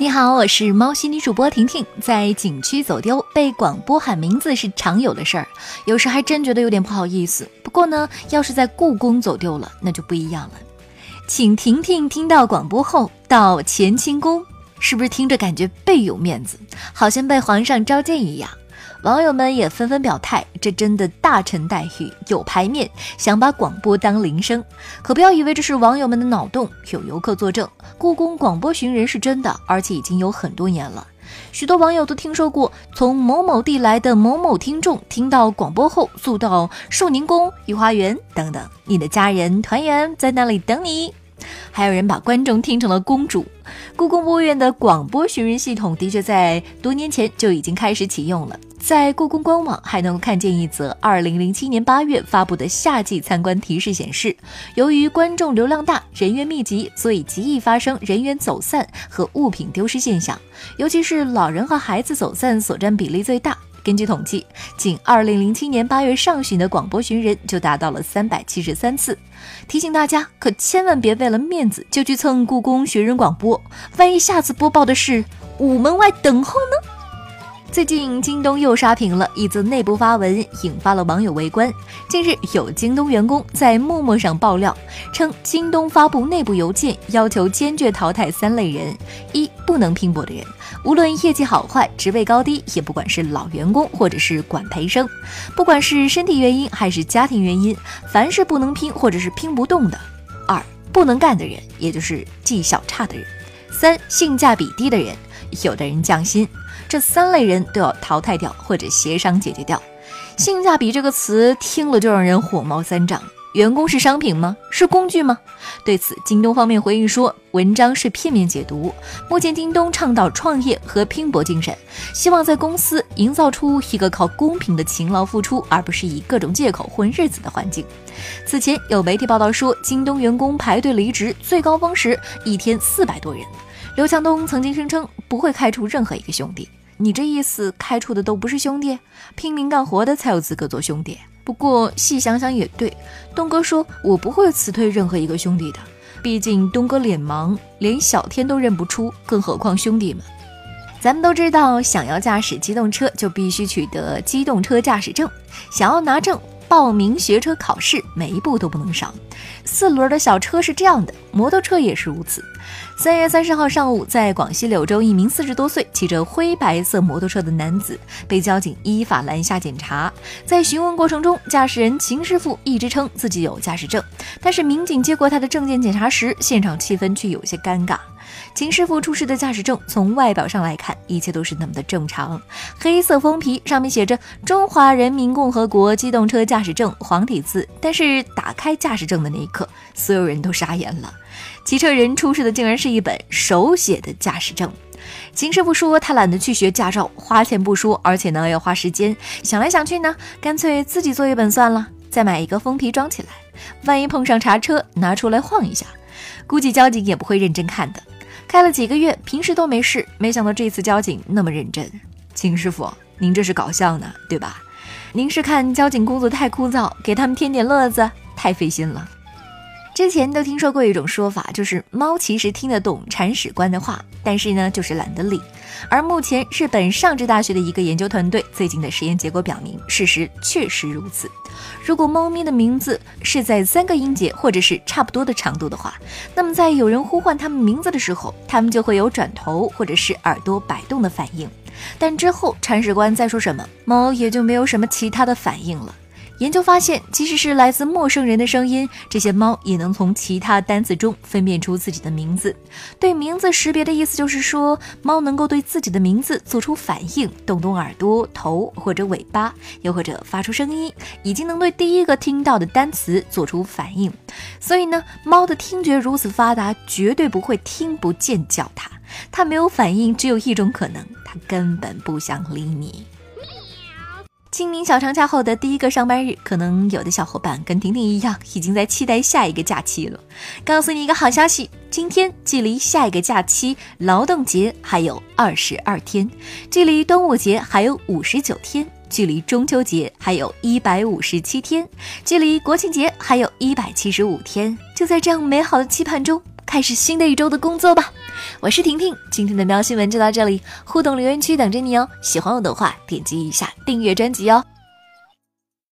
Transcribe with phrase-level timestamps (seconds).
[0.00, 1.84] 你好，我是猫系女主播婷婷。
[2.00, 5.46] 在景区走丢，被广播喊名字是常有的事儿，
[5.84, 7.46] 有时还真觉得有点不好意思。
[7.62, 10.52] 不过呢，要是在故宫走丢了，那就不一样了。
[11.28, 14.42] 请婷婷听到广播后到乾清宫，
[14.78, 16.58] 是不是听着感觉倍有面子，
[16.94, 18.48] 好像被皇上召见一样？
[19.02, 24.62] 网友们也纷纷表态，这真的大臣待遇有排面，想把广播当铃声。
[25.02, 31.06] 可不要以为这是网友们的脑洞，有游客作证，故宫广播寻人是真的，而且已经有很多年了。
[31.52, 41.14] 许多网友都听说过，从某某地来的某某听众听到广播后，速到寿宁宫、御花园等等，你的家人团圆在那里等你。
[41.70, 43.44] 还有人把观众听成了公主。
[43.96, 48.58] 故宫博物院的广播寻人系统的确在多年前就已经开始启用了。
[48.78, 54.34] 在故宫官网还能够看见一则2007年8月发布的夏季参观提示，显示
[54.74, 60.36] 由于观众流量大、人员密集，所以极易发生人员走散和物品丢失现象，
[60.78, 63.56] 尤其是老人和孩子走散所占比例最大。
[63.82, 69.18] 根据统计，仅2007年8月上旬的广播寻人就达到了373次。
[69.66, 73.60] 提醒大家，可千万别为了面子就去蹭故宫寻人广播，
[73.96, 75.24] 万一下次播报的是
[75.58, 76.88] “午门外等候”呢？
[77.72, 81.72] 最近，京东又刷屏了一则内部发文，引发了网友围观。
[82.08, 84.76] 近日，有京东员工在陌陌上爆料
[85.12, 88.92] 称，京东发布内部邮件，要求坚决淘汰三类人：
[89.32, 90.44] 一、不能拼搏的人，
[90.82, 95.08] 无论业绩好坏、职位高低，也不管是老员工或者是管培生，
[95.54, 97.76] 不管是身体原因还是家庭原因，
[98.10, 99.98] 凡是不能拼或者是拼不动的；
[100.48, 103.24] 二、不能干的人，也就是绩效差的人；
[103.70, 105.14] 三、性价比低的人，
[105.62, 106.48] 有的人降薪。
[106.88, 109.80] 这三类人都要淘汰掉，或者协商解决掉。
[110.38, 113.22] 性价比这个词听了就让人火冒三丈。
[113.54, 114.56] 员工是商品吗？
[114.70, 115.36] 是工具吗？
[115.84, 118.94] 对此，京东方面回应说，文章是片面解读。
[119.28, 121.76] 目前，京东倡导创业和拼搏精神，
[122.14, 127.84] 希望在公司营造出一个靠公平的勤劳付出，而不是以各种借口混日子的环境。
[128.46, 133.42] 此前有媒体报道说，京东员工排队离职最高峰时一天四百多人。
[133.96, 136.68] 刘强东曾经声称不会开除任何一个兄弟。
[136.96, 138.96] 你这意思，开除的都不是兄弟，
[139.34, 141.18] 拼命干活的才有资格做兄弟。
[141.44, 142.96] 不过细想想也对，
[143.34, 145.78] 东哥说我不会辞退任何一个兄弟的，
[146.22, 150.22] 毕竟东哥脸盲，连小天都认不出，更何况兄弟们。
[151.00, 155.28] 咱们都知道，想要驾驶机动车就必须取得机动车驾驶证，
[155.72, 156.38] 想要拿证。
[156.70, 159.12] 报名学车考试，每一步都不能少。
[159.64, 162.44] 四轮的小车是这样的，摩托车也是如此。
[162.96, 167.98] 三月三十号上午，在广西柳州，一名四十多岁、骑着灰白色摩托车的男子
[168.28, 170.12] 被交警依法拦下检查。
[170.46, 174.00] 在询问过程中，驾驶人秦师傅一直称自己有驾驶证，
[174.40, 177.98] 但是民警接过他的证件检查时，现场气氛却有些尴尬。
[178.54, 182.40] 秦师傅出示的驾驶证，从外表上来看，一切都是那么的正常。
[182.78, 191.12] 黑色封皮上面写着“中华人民共和国机动车驾驶证”黄体字，但是打开驾驶证的那一刻，所有人都傻眼了。
[191.64, 194.70] 骑车人出示的竟然是一本手写的驾驶证。
[195.32, 199.16] 秦师傅说他懒得去学驾照，花钱不说，而且呢要花时间。
[199.42, 203.28] 想来想去呢，干脆自己做一本算了，再买一个封皮装起来，
[203.84, 205.86] 万一碰上查车，拿出来晃一下，
[206.46, 208.02] 估计交警也不会认真看的。
[208.50, 211.88] 开了几个月，平时都没事，没想到这次交警那么认真。
[212.34, 214.60] 秦师傅，您这是搞笑呢，对吧？
[215.12, 219.08] 您是看交警工作太枯燥，给他们添点乐子，太费心了。
[219.94, 225.40] 之前都听说过一种说法，就是猫其实听得懂铲屎官的话，但是呢，就是懒得理。
[225.88, 231.30] 而目前日本上智大学的一个研究团队最近的实验结果表明，事实确实如此。
[231.84, 235.94] 如果猫咪的名字是在三个音节或者是差不多的长度的话，
[236.34, 241.48] 那么在有人呼唤它们名字的时候，它们就会有转头或者是耳朵摆动的反应。
[241.98, 245.94] 但之后铲屎官再说什么，猫也就没有什么其他的反应了。
[246.40, 252.56] 研究发现，即使是来自陌生人的声音，这些猫也能从其他单词中分辨出自己的名字。
[252.98, 260.90] 对名字识别的意思就是说，猫能够对自己的名字做出反应，动动耳朵、头或者尾巴，又或者发出声音，
[261.22, 264.10] 已经能对第一个听到的单词做出反应。
[264.58, 268.90] 所以呢，猫的听觉如此发达，绝对不会听不见叫它。
[269.30, 273.04] 它没有反应，只有一种可能，它根本不想理你。
[274.60, 280.20] 清明小长假后的第一个上班日，可能有的小伙伴跟婷婷一样，已经在期待下一个假期了。
[280.66, 286.30] 告诉你一个好消息，今天距离下一个假期劳动节还有二十二天，
[286.70, 291.88] 距离端午节还有五十九天，距离中秋节还有一百五十七天，
[292.22, 294.76] 距离国庆节还有一百七十五天。
[294.94, 296.38] 就在这样美好的期盼中。
[296.70, 298.12] 开始新的一周的工作吧。
[298.60, 302.08] 我是婷婷，今天的喵新闻就到这里，互动留言区等着你哦。
[302.22, 304.64] 喜欢我的话，点击一下订阅专辑哦。